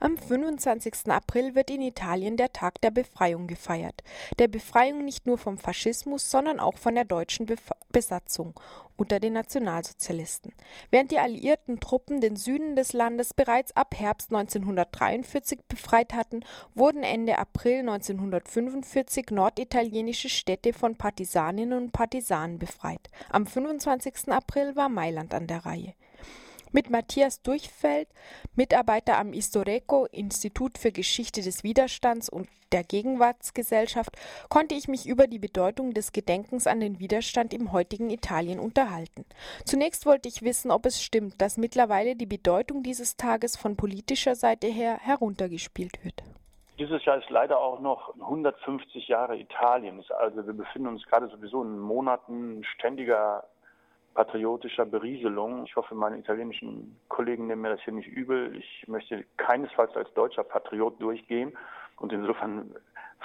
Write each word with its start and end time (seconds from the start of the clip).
Am 0.00 0.16
25. 0.16 1.10
April 1.10 1.54
wird 1.54 1.70
in 1.70 1.80
Italien 1.80 2.36
der 2.36 2.52
Tag 2.52 2.80
der 2.80 2.90
Befreiung 2.90 3.46
gefeiert. 3.46 4.02
Der 4.38 4.48
Befreiung 4.48 5.04
nicht 5.04 5.26
nur 5.26 5.38
vom 5.38 5.58
Faschismus, 5.58 6.30
sondern 6.30 6.60
auch 6.60 6.76
von 6.78 6.94
der 6.94 7.04
deutschen 7.04 7.46
Bef 7.46 7.70
Besatzung 7.92 8.52
unter 8.96 9.20
den 9.20 9.34
Nationalsozialisten. 9.34 10.52
Während 10.90 11.10
die 11.10 11.18
alliierten 11.18 11.80
Truppen 11.80 12.20
den 12.20 12.36
Süden 12.36 12.76
des 12.76 12.92
Landes 12.92 13.32
bereits 13.32 13.74
ab 13.76 13.94
Herbst 13.96 14.30
1943 14.30 15.60
befreit 15.68 16.12
hatten, 16.12 16.40
wurden 16.74 17.02
Ende 17.02 17.38
April 17.38 17.80
1945 17.80 19.30
norditalienische 19.30 20.28
Städte 20.28 20.72
von 20.72 20.96
Partisaninnen 20.96 21.78
und 21.78 21.92
Partisanen 21.92 22.58
befreit. 22.58 23.08
Am 23.30 23.46
25. 23.46 24.28
April 24.28 24.76
war 24.76 24.88
Mailand 24.88 25.32
an 25.32 25.46
der 25.46 25.64
Reihe. 25.64 25.94
Mit 26.76 26.90
Matthias 26.90 27.40
Durchfeld, 27.40 28.06
Mitarbeiter 28.54 29.16
am 29.16 29.32
Istoreco, 29.32 30.04
Institut 30.12 30.76
für 30.76 30.92
Geschichte 30.92 31.40
des 31.40 31.64
Widerstands 31.64 32.28
und 32.28 32.50
der 32.70 32.84
Gegenwartsgesellschaft, 32.84 34.10
konnte 34.50 34.74
ich 34.74 34.86
mich 34.86 35.06
über 35.06 35.26
die 35.26 35.38
Bedeutung 35.38 35.94
des 35.94 36.12
Gedenkens 36.12 36.66
an 36.66 36.80
den 36.80 37.00
Widerstand 37.00 37.54
im 37.54 37.72
heutigen 37.72 38.10
Italien 38.10 38.58
unterhalten. 38.58 39.24
Zunächst 39.64 40.04
wollte 40.04 40.28
ich 40.28 40.42
wissen, 40.42 40.70
ob 40.70 40.84
es 40.84 41.02
stimmt, 41.02 41.40
dass 41.40 41.56
mittlerweile 41.56 42.14
die 42.14 42.26
Bedeutung 42.26 42.82
dieses 42.82 43.16
Tages 43.16 43.56
von 43.56 43.78
politischer 43.78 44.34
Seite 44.34 44.66
her 44.66 44.98
heruntergespielt 45.00 46.04
wird. 46.04 46.24
Dieses 46.78 47.02
Jahr 47.06 47.16
ist 47.16 47.30
leider 47.30 47.58
auch 47.58 47.80
noch 47.80 48.14
150 48.20 49.08
Jahre 49.08 49.38
Italien. 49.38 50.04
Also 50.18 50.46
wir 50.46 50.52
befinden 50.52 50.88
uns 50.88 51.06
gerade 51.06 51.28
sowieso 51.28 51.62
in 51.62 51.78
Monaten 51.78 52.62
ständiger 52.74 53.44
patriotischer 54.16 54.86
Berieselung. 54.86 55.66
Ich 55.66 55.76
hoffe, 55.76 55.94
meine 55.94 56.18
italienischen 56.18 56.96
Kollegen 57.08 57.46
nehmen 57.46 57.62
mir 57.62 57.68
das 57.68 57.82
hier 57.82 57.92
nicht 57.92 58.08
übel. 58.08 58.56
Ich 58.56 58.88
möchte 58.88 59.24
keinesfalls 59.36 59.94
als 59.94 60.12
deutscher 60.14 60.42
Patriot 60.42 61.00
durchgehen. 61.00 61.52
Und 61.98 62.12
insofern 62.12 62.74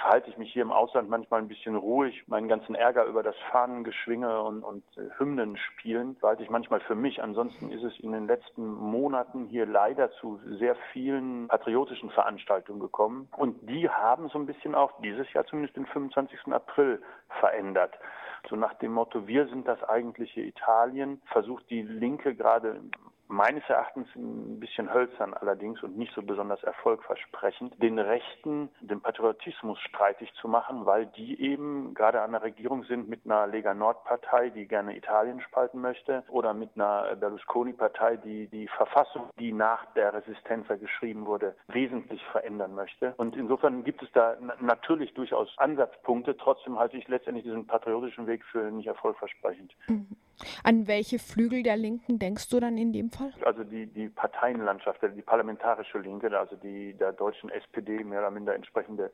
verhalte 0.02 0.30
ich 0.30 0.36
mich 0.36 0.52
hier 0.52 0.62
im 0.62 0.72
Ausland 0.72 1.08
manchmal 1.08 1.40
ein 1.40 1.48
bisschen 1.48 1.76
ruhig. 1.76 2.24
Meinen 2.26 2.48
ganzen 2.48 2.74
Ärger 2.74 3.04
über 3.04 3.22
das 3.22 3.36
Fahnengeschwinge 3.52 4.42
und, 4.42 4.64
und 4.64 4.82
Hymnen 5.18 5.56
spielen 5.56 6.16
behalte 6.16 6.42
ich 6.42 6.50
manchmal 6.50 6.80
für 6.80 6.96
mich. 6.96 7.22
Ansonsten 7.22 7.70
ist 7.70 7.84
es 7.84 7.98
in 8.00 8.10
den 8.10 8.26
letzten 8.26 8.66
Monaten 8.66 9.46
hier 9.46 9.64
leider 9.64 10.10
zu 10.12 10.40
sehr 10.58 10.74
vielen 10.92 11.46
patriotischen 11.46 12.10
Veranstaltungen 12.10 12.80
gekommen. 12.80 13.28
Und 13.36 13.70
die 13.70 13.88
haben 13.88 14.28
so 14.28 14.38
ein 14.40 14.46
bisschen 14.46 14.74
auch 14.74 14.90
dieses 15.02 15.32
Jahr 15.32 15.46
zumindest 15.46 15.76
den 15.76 15.86
25. 15.86 16.52
April 16.52 17.00
verändert. 17.40 17.94
So 18.50 18.56
nach 18.56 18.74
dem 18.74 18.92
Motto, 18.92 19.28
wir 19.28 19.46
sind 19.46 19.68
das 19.68 19.82
eigentliche 19.84 20.40
Italien, 20.40 21.22
versucht 21.26 21.70
die 21.70 21.82
Linke 21.82 22.34
gerade 22.34 22.80
meines 23.32 23.64
Erachtens 23.68 24.06
ein 24.14 24.60
bisschen 24.60 24.92
hölzern 24.92 25.32
allerdings 25.32 25.82
und 25.82 25.96
nicht 25.96 26.12
so 26.14 26.22
besonders 26.22 26.62
erfolgversprechend, 26.62 27.82
den 27.82 27.98
Rechten 27.98 28.68
den 28.80 29.00
Patriotismus 29.00 29.78
streitig 29.80 30.32
zu 30.34 30.48
machen, 30.48 30.84
weil 30.84 31.06
die 31.06 31.40
eben 31.40 31.94
gerade 31.94 32.20
an 32.20 32.32
der 32.32 32.42
Regierung 32.42 32.84
sind 32.84 33.08
mit 33.08 33.24
einer 33.24 33.46
Lega 33.46 33.72
Nord-Partei, 33.72 34.50
die 34.50 34.68
gerne 34.68 34.96
Italien 34.96 35.40
spalten 35.40 35.80
möchte, 35.80 36.22
oder 36.28 36.52
mit 36.52 36.70
einer 36.74 37.16
Berlusconi-Partei, 37.16 38.16
die 38.16 38.48
die 38.48 38.68
Verfassung, 38.68 39.30
die 39.38 39.52
nach 39.52 39.86
der 39.94 40.12
Resistenza 40.12 40.76
geschrieben 40.76 41.24
wurde, 41.24 41.56
wesentlich 41.68 42.22
verändern 42.32 42.74
möchte. 42.74 43.14
Und 43.16 43.34
insofern 43.34 43.82
gibt 43.82 44.02
es 44.02 44.12
da 44.12 44.36
natürlich 44.60 45.14
durchaus 45.14 45.48
Ansatzpunkte. 45.56 46.36
Trotzdem 46.36 46.78
halte 46.78 46.98
ich 46.98 47.08
letztendlich 47.08 47.44
diesen 47.44 47.66
patriotischen 47.66 48.26
Weg 48.26 48.44
für 48.44 48.70
nicht 48.70 48.88
erfolgversprechend. 48.88 49.72
Mhm. 49.88 50.16
An 50.62 50.86
welche 50.86 51.18
Flügel 51.18 51.62
der 51.62 51.76
Linken 51.76 52.18
denkst 52.18 52.48
du 52.48 52.60
dann 52.60 52.78
in 52.78 52.92
dem 52.92 53.10
Fall? 53.10 53.32
Also 53.44 53.64
die, 53.64 53.86
die 53.86 54.08
Parteienlandschaft, 54.08 55.00
die 55.16 55.22
parlamentarische 55.22 55.98
Linke, 55.98 56.36
also 56.38 56.56
die 56.56 56.94
der 56.94 57.12
deutschen 57.12 57.50
SPD 57.50 58.04
mehr 58.04 58.20
oder 58.20 58.30
minder 58.30 58.54
entsprechende 58.54 59.10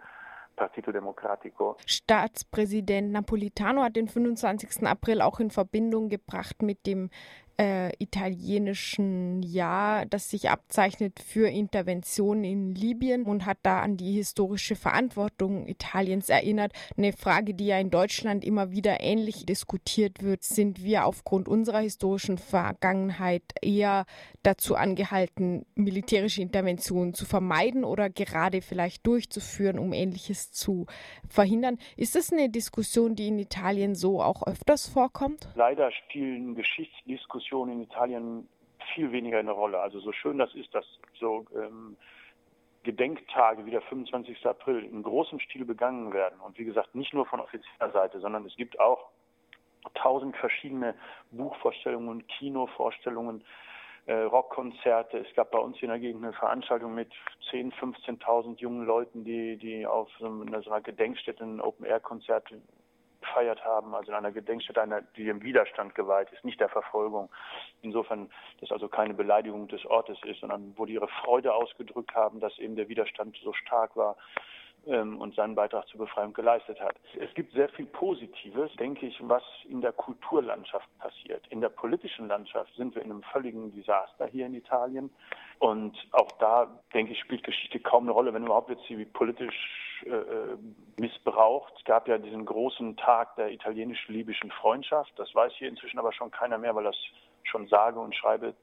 Partito 0.56 0.92
Democratico. 0.92 1.76
Staatspräsident 1.86 3.12
Napolitano 3.12 3.82
hat 3.82 3.96
den 3.96 4.08
25. 4.08 4.86
April 4.86 5.22
auch 5.22 5.40
in 5.40 5.50
Verbindung 5.50 6.08
gebracht 6.08 6.62
mit 6.62 6.84
dem 6.86 7.10
äh, 7.60 7.90
italienischen 7.98 9.42
Jahr, 9.42 10.06
das 10.06 10.30
sich 10.30 10.48
abzeichnet 10.48 11.18
für 11.18 11.48
Interventionen 11.48 12.44
in 12.44 12.74
Libyen 12.74 13.24
und 13.24 13.46
hat 13.46 13.58
da 13.64 13.80
an 13.80 13.96
die 13.96 14.12
historische 14.12 14.76
Verantwortung 14.76 15.66
Italiens 15.66 16.28
erinnert. 16.28 16.72
Eine 16.96 17.12
Frage, 17.12 17.54
die 17.54 17.66
ja 17.66 17.78
in 17.78 17.90
Deutschland 17.90 18.44
immer 18.44 18.70
wieder 18.70 19.00
ähnlich 19.00 19.44
diskutiert 19.44 20.22
wird, 20.22 20.44
sind 20.44 20.84
wir 20.84 21.04
aufgrund 21.04 21.48
unserer 21.48 21.80
historischen 21.80 22.38
Vergangenheit 22.38 23.42
eher 23.60 24.06
dazu 24.44 24.76
angehalten, 24.76 25.66
militärische 25.74 26.42
Interventionen 26.42 27.12
zu 27.12 27.26
vermeiden 27.26 27.82
oder 27.82 28.08
gerade 28.08 28.62
vielleicht 28.62 29.04
durchzuführen, 29.04 29.80
um 29.80 29.92
ähnliches 29.92 30.52
zu 30.52 30.86
verhindern. 31.28 31.78
Ist 31.96 32.14
das 32.14 32.32
eine 32.32 32.50
Diskussion, 32.50 33.16
die 33.16 33.28
in 33.28 33.38
Italien 33.40 33.96
so 33.96 34.22
auch 34.22 34.46
öfters 34.46 34.86
vorkommt? 34.86 35.48
Leider 35.56 35.90
spielen 35.90 36.54
Geschichtsdiskussionen 36.54 37.47
Diskussion 37.48 37.70
in 37.70 37.82
Italien 37.82 38.48
viel 38.94 39.10
weniger 39.10 39.38
eine 39.38 39.52
Rolle. 39.52 39.80
Also 39.80 40.00
so 40.00 40.12
schön 40.12 40.38
das 40.38 40.54
ist, 40.54 40.74
dass 40.74 40.84
so 41.18 41.46
ähm, 41.54 41.96
Gedenktage 42.82 43.64
wie 43.64 43.70
der 43.70 43.82
25. 43.82 44.46
April 44.46 44.84
in 44.84 45.02
großem 45.02 45.40
Stil 45.40 45.64
begangen 45.64 46.12
werden. 46.12 46.40
Und 46.40 46.58
wie 46.58 46.64
gesagt, 46.64 46.94
nicht 46.94 47.14
nur 47.14 47.26
von 47.26 47.40
offizieller 47.40 47.90
Seite, 47.92 48.20
sondern 48.20 48.44
es 48.46 48.54
gibt 48.56 48.78
auch 48.78 49.08
tausend 49.94 50.36
verschiedene 50.36 50.94
Buchvorstellungen, 51.30 52.26
Kinovorstellungen, 52.26 53.42
äh, 54.06 54.14
Rockkonzerte. 54.14 55.18
Es 55.18 55.34
gab 55.34 55.50
bei 55.50 55.58
uns 55.58 55.80
in 55.80 55.88
der 55.88 55.98
Gegend 55.98 56.24
eine 56.24 56.32
Veranstaltung 56.34 56.94
mit 56.94 57.10
10.000, 57.50 57.72
15.000 58.20 58.58
jungen 58.58 58.84
Leuten, 58.84 59.24
die, 59.24 59.56
die 59.56 59.86
auf 59.86 60.08
so 60.18 60.26
einer 60.26 60.80
Gedenkstätte 60.80 61.44
ein 61.44 61.60
Open-Air-Konzert 61.60 62.52
gefeiert 63.20 63.64
haben, 63.64 63.94
also 63.94 64.10
in 64.10 64.16
einer 64.16 64.32
Gedenkstätte, 64.32 64.82
einer, 64.82 65.02
die 65.16 65.24
dem 65.24 65.42
Widerstand 65.42 65.94
geweiht 65.94 66.30
ist, 66.32 66.44
nicht 66.44 66.60
der 66.60 66.68
Verfolgung. 66.68 67.28
Insofern, 67.82 68.30
dass 68.60 68.70
also 68.70 68.88
keine 68.88 69.14
Beleidigung 69.14 69.68
des 69.68 69.84
Ortes 69.86 70.18
ist, 70.24 70.40
sondern 70.40 70.74
wo 70.76 70.86
die 70.86 70.94
ihre 70.94 71.08
Freude 71.08 71.54
ausgedrückt 71.54 72.14
haben, 72.14 72.40
dass 72.40 72.58
eben 72.58 72.76
der 72.76 72.88
Widerstand 72.88 73.36
so 73.42 73.52
stark 73.52 73.96
war 73.96 74.16
ähm, 74.86 75.20
und 75.20 75.34
seinen 75.34 75.54
Beitrag 75.54 75.86
zur 75.88 76.00
Befreiung 76.00 76.32
geleistet 76.32 76.80
hat. 76.80 76.96
Es 77.18 77.32
gibt 77.34 77.52
sehr 77.52 77.68
viel 77.70 77.86
Positives, 77.86 78.74
denke 78.76 79.06
ich, 79.06 79.16
was 79.20 79.42
in 79.68 79.80
der 79.80 79.92
Kulturlandschaft 79.92 80.88
passiert. 80.98 81.46
In 81.48 81.60
der 81.60 81.68
politischen 81.68 82.28
Landschaft 82.28 82.74
sind 82.76 82.94
wir 82.94 83.02
in 83.02 83.10
einem 83.10 83.22
völligen 83.22 83.72
Desaster 83.74 84.26
hier 84.26 84.46
in 84.46 84.54
Italien. 84.54 85.10
Und 85.58 85.96
auch 86.12 86.30
da, 86.38 86.80
denke 86.94 87.12
ich, 87.12 87.20
spielt 87.20 87.42
Geschichte 87.42 87.80
kaum 87.80 88.04
eine 88.04 88.12
Rolle, 88.12 88.32
wenn 88.32 88.44
überhaupt 88.44 88.68
wird 88.68 88.80
sie 88.86 89.04
politisch 89.04 90.02
äh, 90.06 90.10
äh, 90.10 90.56
missbraucht. 91.48 91.72
Es 91.76 91.84
gab 91.84 92.08
ja 92.08 92.18
diesen 92.18 92.44
großen 92.44 92.96
Tag 92.96 93.36
der 93.36 93.50
italienisch-libyschen 93.52 94.50
Freundschaft. 94.50 95.12
Das 95.16 95.34
weiß 95.34 95.52
hier 95.54 95.68
inzwischen 95.68 95.98
aber 95.98 96.12
schon 96.12 96.30
keiner 96.30 96.58
mehr, 96.58 96.74
weil 96.74 96.84
das 96.84 96.96
schon 97.44 97.66
sage 97.68 97.98
und 97.98 98.14
schreibe 98.14 98.54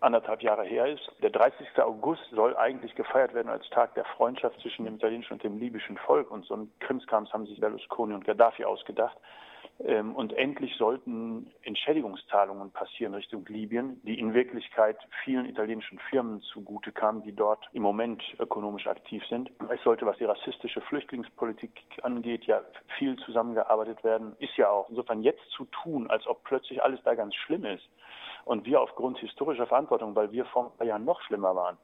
anderthalb 0.00 0.42
Jahre 0.42 0.64
her 0.64 0.86
ist. 0.86 1.10
Der 1.22 1.30
30. 1.30 1.66
August 1.78 2.22
soll 2.30 2.56
eigentlich 2.56 2.94
gefeiert 2.94 3.34
werden 3.34 3.48
als 3.48 3.68
Tag 3.70 3.94
der 3.94 4.04
Freundschaft 4.04 4.60
zwischen 4.60 4.84
dem 4.84 4.96
italienischen 4.96 5.34
und 5.34 5.42
dem 5.42 5.58
libyschen 5.58 5.98
Volk. 5.98 6.30
Und 6.30 6.44
so 6.46 6.54
ein 6.54 6.72
Krimskrams 6.80 7.32
haben 7.32 7.46
sich 7.46 7.58
Berlusconi 7.58 8.14
und 8.14 8.24
Gaddafi 8.24 8.64
ausgedacht. 8.64 9.16
Ähm, 9.84 10.16
und 10.16 10.32
endlich 10.32 10.74
sollten 10.76 11.50
Entschädigungszahlungen 11.62 12.72
passieren 12.72 13.14
Richtung 13.14 13.46
Libyen, 13.46 14.00
die 14.02 14.18
in 14.18 14.34
Wirklichkeit 14.34 14.98
vielen 15.24 15.46
italienischen 15.46 15.98
Firmen 16.10 16.40
zugute 16.40 16.90
kamen, 16.90 17.22
die 17.22 17.34
dort 17.34 17.68
im 17.72 17.82
Moment 17.82 18.22
ökonomisch 18.40 18.88
aktiv 18.88 19.22
sind. 19.28 19.50
Es 19.68 19.82
sollte, 19.84 20.04
was 20.04 20.18
die 20.18 20.24
rassistische 20.24 20.80
Flüchtlingspolitik 20.80 21.70
angeht, 22.02 22.44
ja 22.44 22.60
viel 22.98 23.16
zusammengearbeitet 23.20 24.02
werden. 24.02 24.34
Ist 24.40 24.56
ja 24.56 24.68
auch. 24.68 24.88
Insofern 24.90 25.22
jetzt 25.22 25.48
zu 25.50 25.64
tun, 25.66 26.10
als 26.10 26.26
ob 26.26 26.42
plötzlich 26.42 26.82
alles 26.82 27.00
da 27.04 27.14
ganz 27.14 27.34
schlimm 27.36 27.64
ist 27.64 27.88
und 28.44 28.64
wir 28.64 28.80
aufgrund 28.80 29.18
historischer 29.18 29.66
Verantwortung, 29.66 30.16
weil 30.16 30.32
wir 30.32 30.44
vor 30.46 30.66
ein 30.66 30.76
paar 30.76 30.86
Jahren 30.86 31.04
noch 31.04 31.20
schlimmer 31.22 31.54
waren, 31.54 31.78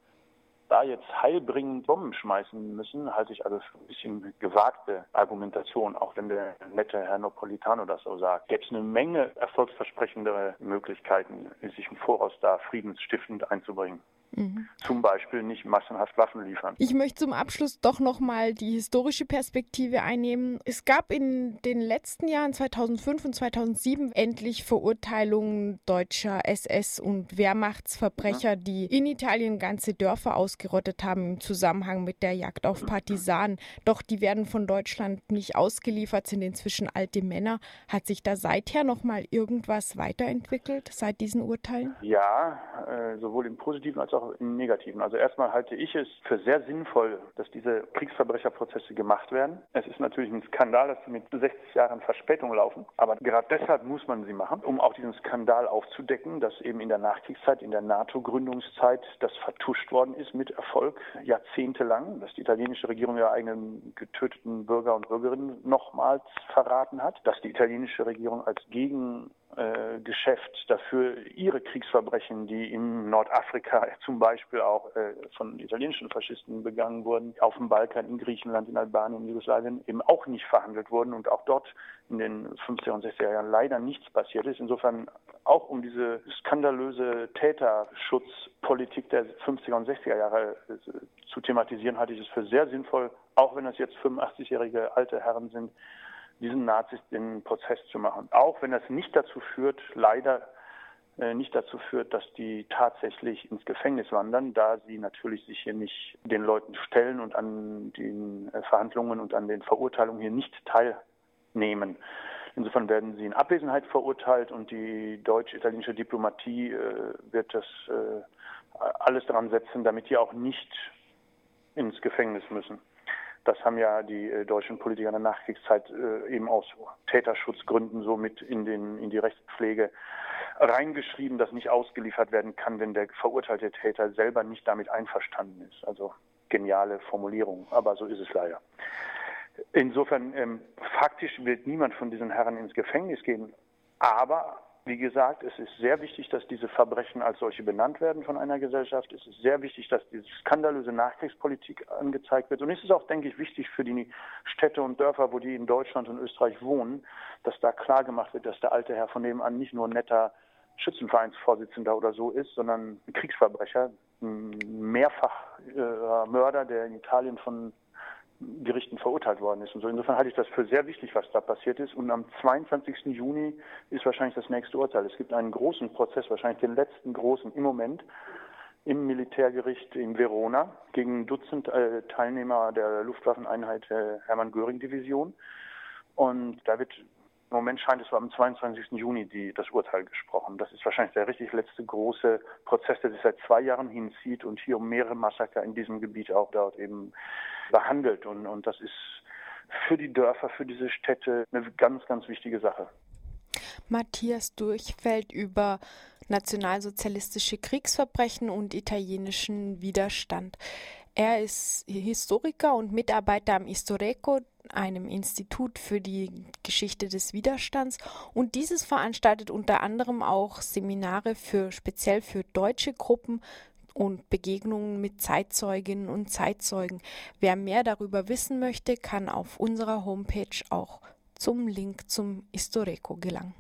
da 0.75 0.83
jetzt 0.83 1.07
heilbringend 1.23 1.87
Bomben 1.87 2.13
schmeißen 2.13 2.75
müssen, 2.75 3.15
halte 3.15 3.33
ich 3.33 3.45
also 3.45 3.61
für 3.61 3.79
ein 3.79 3.87
bisschen 3.87 4.35
gewagte 4.41 5.05
Argumentation, 5.13 5.95
auch 5.95 6.17
wenn 6.17 6.29
der 6.29 6.57
nette 6.75 7.01
Herr 7.01 7.19
Napolitano 7.19 7.85
das 7.85 8.03
so 8.03 8.19
sagt. 8.19 8.49
Gäbe 8.49 8.65
es 8.65 8.71
eine 8.71 8.81
Menge 8.81 9.31
erfolgsversprechendere 9.37 10.57
Möglichkeiten, 10.59 11.49
sich 11.77 11.89
im 11.89 11.97
Voraus 11.99 12.33
da 12.41 12.59
friedensstiftend 12.71 13.49
einzubringen. 13.53 14.01
Mhm. 14.37 14.69
Zum 14.85 15.03
Beispiel 15.03 15.43
nicht 15.43 15.65
massenhaft 15.65 16.17
Waffen 16.19 16.45
liefern. 16.45 16.75
Ich 16.79 16.95
möchte 16.95 17.25
zum 17.25 17.33
Abschluss 17.33 17.81
doch 17.81 18.01
nochmal 18.01 18.55
die 18.55 18.73
historische 18.73 19.25
Perspektive 19.25 20.03
einnehmen. 20.03 20.61
Es 20.65 20.85
gab 20.85 21.13
in 21.13 21.59
den 21.63 21.81
letzten 21.81 22.29
Jahren 22.29 22.53
2005 22.53 23.25
und 23.25 23.35
2007 23.35 24.13
endlich 24.13 24.65
Verurteilungen 24.65 25.81
deutscher 25.87 26.41
SS- 26.49 27.01
und 27.01 27.39
Wehrmachtsverbrecher, 27.39 28.57
mhm. 28.57 28.65
die 28.65 28.87
in 28.87 29.07
Italien 29.07 29.59
ganze 29.59 29.95
Dörfer 29.95 30.37
ausgerottet 30.37 31.05
haben 31.05 31.35
im 31.35 31.41
Zusammenhang 31.41 32.05
mit 32.05 32.23
der 32.23 32.33
Jagd 32.33 32.67
auf 32.67 32.85
Partisanen. 32.87 33.59
Doch 33.85 34.03
die 34.03 34.21
werden 34.21 34.47
von 34.47 34.67
Deutschland 34.67 35.21
nicht 35.31 35.57
ausgeliefert, 35.57 36.27
sind 36.27 36.43
inzwischen 36.43 36.89
alte 36.93 37.23
Männer. 37.23 37.61
Hat 37.89 38.07
sich 38.07 38.23
da 38.23 38.37
seither 38.37 38.85
nochmal 38.85 39.25
irgendwas 39.31 39.97
weiterentwickelt 39.97 40.91
seit 40.93 41.21
diesen 41.21 41.43
Urteilen? 41.43 41.95
Ja, 42.03 42.61
äh, 42.89 43.19
sowohl 43.19 43.47
im 43.47 43.57
positiven 43.57 44.01
als 44.01 44.13
auch 44.13 44.24
auch 44.25 44.41
im 44.41 44.57
Negativen. 44.57 45.03
Also 45.03 45.17
erstmal 45.17 45.53
halte 45.53 45.75
ich 45.75 45.95
es 45.95 46.09
für 46.25 46.39
sehr 46.39 46.63
sinnvoll, 46.63 47.21
dass 47.37 47.51
diese 47.51 47.83
Kriegsverbrecherprozesse 47.95 48.95
gemacht 48.95 49.31
werden. 49.33 49.61
Es 49.73 49.87
ist 49.87 50.01
natürlich 50.01 50.33
ein 50.33 50.43
Skandal, 50.43 50.89
dass 50.89 50.99
sie 51.05 51.11
mit 51.11 51.25
60 51.31 51.75
Jahren 51.75 52.01
Verspätung 52.01 52.53
laufen, 52.55 52.87
aber 52.97 53.17
gerade 53.17 53.47
deshalb 53.51 53.85
muss 53.85 54.07
man 54.07 54.25
sie 54.25 54.33
machen, 54.33 54.63
um 54.65 54.81
auch 54.81 54.95
diesen 54.95 55.13
Skandal 55.15 55.67
aufzudecken, 55.69 56.41
dass 56.41 56.59
eben 56.61 56.81
in 56.81 56.89
der 56.89 56.99
Nachkriegszeit, 56.99 57.63
in 57.63 57.71
der 57.71 57.83
NATO-Gründungszeit 57.83 59.01
das 59.21 59.35
vertuscht 59.45 59.91
worden 59.93 60.15
ist 60.15 60.35
mit 60.35 60.51
Erfolg 60.51 61.01
jahrzehntelang, 61.23 62.21
dass 62.21 62.33
die 62.35 62.43
italienische 62.43 62.89
Regierung 62.89 63.17
ihre 63.17 63.31
eigenen 63.31 63.93
getöteten 63.95 64.67
Bürger 64.67 64.95
und 64.95 65.09
Bürgerinnen 65.09 65.61
nochmals 65.65 66.23
verraten 66.53 67.03
hat, 67.03 67.21
dass 67.25 67.41
die 67.43 67.51
italienische 67.51 68.07
Regierung 68.07 68.47
als 68.47 68.63
Gegen 68.71 69.31
Geschäft 70.03 70.65
dafür 70.67 71.17
ihre 71.35 71.61
Kriegsverbrechen, 71.61 72.49
die 72.49 72.73
in 72.73 73.09
Nordafrika 73.09 73.87
zum 74.05 74.19
Beispiel 74.19 74.61
auch 74.61 74.95
äh, 74.97 75.15
von 75.37 75.59
italienischen 75.59 76.11
Faschisten 76.11 76.63
begangen 76.63 77.05
wurden, 77.05 77.35
auf 77.41 77.57
dem 77.57 77.69
Balkan, 77.69 78.07
in 78.07 78.19
Griechenland, 78.19 78.69
in 78.69 78.77
Albanien, 78.77 79.23
in 79.23 79.29
Jugoslawien 79.29 79.83
eben 79.87 80.03
auch 80.03 80.27
nicht 80.27 80.45
verhandelt 80.47 80.91
wurden 80.91 81.13
und 81.13 81.29
auch 81.31 81.45
dort 81.45 81.67
in 82.11 82.19
den 82.19 82.49
50er 82.67 82.91
und 82.91 83.05
60er 83.05 83.33
Jahren 83.33 83.51
leider 83.51 83.79
nichts 83.79 84.09
passiert 84.11 84.47
ist. 84.47 84.61
Insofern 84.61 85.11
auch 85.45 85.69
um 85.69 85.83
diese 85.83 86.21
skandalöse 86.41 87.31
Täterschutzpolitik 87.35 89.09
der 89.11 89.27
50er 89.41 89.75
und 89.75 89.89
60er 89.89 90.17
Jahre 90.17 90.57
äh, 90.69 90.91
zu 91.27 91.41
thematisieren, 91.41 91.99
halte 91.99 92.13
ich 92.13 92.21
es 92.21 92.29
für 92.29 92.45
sehr 92.47 92.69
sinnvoll, 92.69 93.11
auch 93.35 93.57
wenn 93.57 93.65
das 93.65 93.79
jetzt 93.79 93.97
85-jährige 94.03 94.97
alte 94.97 95.21
Herren 95.21 95.49
sind, 95.51 95.73
diesen 96.41 96.65
Nazis 96.65 97.01
den 97.11 97.43
Prozess 97.43 97.79
zu 97.91 97.99
machen. 97.99 98.29
Auch 98.33 98.61
wenn 98.61 98.71
das 98.71 98.83
nicht 98.89 99.15
dazu 99.15 99.41
führt, 99.55 99.81
leider 99.95 100.43
nicht 101.17 101.55
dazu 101.55 101.79
führt, 101.79 102.13
dass 102.13 102.25
die 102.37 102.67
tatsächlich 102.69 103.51
ins 103.51 103.65
Gefängnis 103.65 104.11
wandern, 104.11 104.53
da 104.53 104.79
sie 104.87 104.99
natürlich 104.99 105.45
sich 105.47 105.61
hier 105.61 105.75
nicht 105.75 106.19
den 106.25 106.43
Leuten 106.43 106.75
stellen 106.75 107.21
und 107.21 107.37
an 107.37 107.93
den 107.93 108.53
äh, 108.53 108.63
Verhandlungen 108.63 109.21
und 109.21 109.33
an 109.33 109.47
den 109.47 109.63
Verurteilungen 109.63 110.21
hier 110.21 110.33
nicht 110.33 110.53
teilnehmen. 110.67 111.97
Insofern 112.57 112.89
werden 112.89 113.17
sie 113.17 113.27
in 113.27 113.33
Abwesenheit 113.33 113.87
verurteilt 113.87 114.51
und 114.51 114.71
die 114.71 115.23
deutsch-italienische 115.23 115.95
Diplomatie 115.95 116.73
äh, 116.73 117.15
wird 117.31 117.55
das 117.55 117.65
äh, 117.89 118.23
alles 119.01 119.25
daran 119.27 119.51
setzen, 119.51 119.85
damit 119.85 120.11
die 120.11 120.17
auch 120.17 120.33
nicht 120.33 120.73
ins 121.77 122.01
Gefängnis 122.01 122.43
müssen. 122.51 122.81
Das 123.45 123.63
haben 123.65 123.79
ja 123.79 124.03
die 124.03 124.31
äh, 124.31 124.45
deutschen 124.45 124.79
Politiker 124.79 125.09
in 125.09 125.15
der 125.15 125.21
Nachkriegszeit 125.21 125.89
äh, 125.91 126.35
eben 126.35 126.49
aus 126.49 126.65
Täterschutzgründen 127.09 128.03
so 128.03 128.17
mit 128.17 128.41
in, 128.43 128.65
den, 128.65 128.99
in 128.99 129.11
die 129.11 129.19
Rechtspflege 129.19 129.91
reingeschrieben, 130.59 131.39
dass 131.39 131.53
nicht 131.53 131.69
ausgeliefert 131.69 132.33
werden 132.33 132.57
kann, 132.57 132.79
wenn 132.79 132.95
der 132.95 133.09
verurteilte 133.21 133.71
Täter 133.71 134.11
selber 134.13 134.43
nicht 134.45 134.67
damit 134.67 134.89
einverstanden 134.89 135.69
ist. 135.69 135.87
Also 135.87 136.13
geniale 136.49 137.01
Formulierung, 137.11 137.67
aber 137.71 137.97
so 137.97 138.07
ist 138.07 138.21
es 138.21 138.33
leider. 138.33 138.61
Insofern, 139.73 140.37
ähm, 140.37 140.61
faktisch 140.99 141.33
wird 141.45 141.67
niemand 141.67 141.95
von 141.95 142.11
diesen 142.11 142.31
Herren 142.31 142.57
ins 142.57 142.75
Gefängnis 142.75 143.23
gehen, 143.23 143.53
aber 143.99 144.61
wie 144.87 144.99
gesagt, 144.99 145.43
es 145.43 145.59
ist 145.59 145.75
sehr 145.79 146.01
wichtig, 146.03 146.29
dass 146.29 146.47
diese 146.49 146.69
Verbrechen 146.69 147.23
als 147.23 147.39
solche 147.39 147.63
benannt 147.63 148.03
werden 148.03 148.23
von 148.23 148.37
einer 148.37 148.59
Gesellschaft. 148.59 149.11
Es 149.15 149.27
ist 149.27 149.41
sehr 149.41 149.63
wichtig, 149.63 149.89
dass 149.89 150.03
diese 150.11 150.27
skandalöse 150.41 150.93
Nachkriegspolitik 150.93 151.87
angezeigt 151.99 152.51
wird. 152.51 152.61
Und 152.61 152.71
es 152.71 152.85
ist 152.85 152.93
auch, 152.93 153.07
denke 153.07 153.29
ich, 153.29 153.39
wichtig 153.39 153.71
für 153.71 153.83
die 153.83 154.11
Städte 154.45 154.83
und 154.83 155.01
Dörfer, 155.01 155.33
wo 155.33 155.39
die 155.39 155.55
in 155.55 155.67
Deutschland 155.67 156.09
und 156.09 156.19
Österreich 156.19 156.61
wohnen, 156.61 157.03
dass 157.45 157.59
da 157.61 157.73
klar 157.73 158.05
gemacht 158.05 158.35
wird, 158.35 158.45
dass 158.45 158.61
der 158.61 158.73
alte 158.73 158.95
Herr 158.95 159.09
von 159.09 159.23
nebenan 159.23 159.59
nicht 159.59 159.73
nur 159.73 159.89
ein 159.89 159.93
netter 159.93 160.35
Schützenvereinsvorsitzender 160.77 161.97
oder 161.97 162.13
so 162.13 162.31
ist, 162.31 162.55
sondern 162.55 163.01
ein 163.07 163.13
Kriegsverbrecher, 163.15 163.91
ein 164.21 164.51
Mehrfachmörder, 164.67 166.67
der 166.67 166.87
in 166.87 166.97
Italien 166.97 167.39
von 167.39 167.73
Gerichten 168.41 168.99
verurteilt 168.99 169.41
worden 169.41 169.63
ist. 169.63 169.75
Und 169.75 169.81
so 169.81 169.89
insofern 169.89 170.17
halte 170.17 170.31
ich 170.31 170.37
das 170.37 170.49
für 170.49 170.65
sehr 170.67 170.87
wichtig, 170.87 171.15
was 171.15 171.25
da 171.33 171.41
passiert 171.41 171.79
ist. 171.79 171.95
Und 171.95 172.11
am 172.11 172.25
22. 172.41 173.07
Juni 173.07 173.55
ist 173.91 174.05
wahrscheinlich 174.05 174.35
das 174.35 174.49
nächste 174.51 174.79
Urteil. 174.79 175.07
Es 175.07 175.17
gibt 175.17 175.33
einen 175.33 175.51
großen 175.51 175.93
Prozess, 175.93 176.29
wahrscheinlich 176.29 176.61
den 176.61 176.75
letzten 176.75 177.13
großen 177.13 177.53
im 177.55 177.63
Moment 177.63 178.05
im 178.85 179.07
Militärgericht 179.07 179.97
in 179.97 180.19
Verona 180.19 180.77
gegen 180.93 181.21
ein 181.21 181.27
Dutzend 181.27 181.69
äh, 181.69 182.03
Teilnehmer 182.09 182.71
der 182.73 183.03
Luftwaffeneinheit 183.05 183.91
äh, 183.91 184.19
Hermann 184.27 184.53
Göring 184.53 184.79
Division. 184.79 185.33
Und 186.17 186.61
da 186.65 186.79
wird 186.79 186.93
im 187.55 187.59
Moment 187.59 187.81
scheint 187.81 188.03
es 188.03 188.11
war 188.11 188.19
am 188.19 188.33
22. 188.33 188.87
Juni 188.93 189.27
die, 189.27 189.53
das 189.53 189.71
Urteil 189.71 190.05
gesprochen. 190.05 190.59
Das 190.59 190.73
ist 190.73 190.85
wahrscheinlich 190.85 191.15
der 191.15 191.29
richtig 191.29 191.53
letzte 191.53 191.85
große 191.85 192.41
Prozess, 192.65 192.99
der 193.01 193.13
sich 193.13 193.21
seit 193.23 193.37
zwei 193.47 193.61
Jahren 193.61 193.89
hinzieht 193.89 194.45
und 194.45 194.61
hier 194.61 194.77
um 194.77 194.89
mehrere 194.89 195.15
Massaker 195.15 195.63
in 195.63 195.75
diesem 195.75 196.01
Gebiet 196.01 196.33
auch 196.33 196.51
dort 196.51 196.77
eben 196.79 197.13
behandelt. 197.71 198.27
Und, 198.27 198.47
und 198.49 198.67
das 198.67 198.81
ist 198.81 198.93
für 199.87 199.97
die 199.97 200.13
Dörfer, 200.13 200.49
für 200.49 200.67
diese 200.67 200.91
Städte 200.91 201.45
eine 201.53 201.71
ganz, 201.77 202.05
ganz 202.07 202.27
wichtige 202.27 202.59
Sache. 202.59 202.89
Matthias 203.89 204.57
Durchfeld 204.57 205.33
über 205.33 205.79
nationalsozialistische 206.29 207.59
Kriegsverbrechen 207.59 208.51
und 208.51 208.75
italienischen 208.75 209.81
Widerstand. 209.81 210.57
Er 211.15 211.41
ist 211.41 211.85
Historiker 211.89 212.75
und 212.75 212.91
Mitarbeiter 212.91 213.55
am 213.55 213.69
Istoreco, 213.69 214.41
einem 214.73 215.09
Institut 215.09 215.79
für 215.79 216.01
die 216.01 216.31
Geschichte 216.63 217.09
des 217.09 217.33
Widerstands. 217.33 217.99
Und 218.33 218.55
dieses 218.55 218.85
veranstaltet 218.85 219.51
unter 219.51 219.83
anderem 219.83 220.23
auch 220.23 220.61
Seminare 220.63 221.35
für 221.35 221.73
speziell 221.73 222.23
für 222.23 222.45
deutsche 222.53 222.93
Gruppen 222.93 223.41
und 223.93 224.29
Begegnungen 224.29 225.01
mit 225.01 225.23
Zeitzeuginnen 225.23 226.09
und 226.09 226.31
Zeitzeugen. 226.31 227.01
Wer 227.41 227.57
mehr 227.57 227.85
darüber 227.85 228.29
wissen 228.29 228.59
möchte, 228.59 228.97
kann 228.97 229.29
auf 229.29 229.59
unserer 229.59 230.05
Homepage 230.05 230.65
auch 230.71 231.01
zum 231.37 231.69
Link 231.69 232.11
zum 232.11 232.45
Istoreco 232.53 233.17
gelangen. 233.17 233.55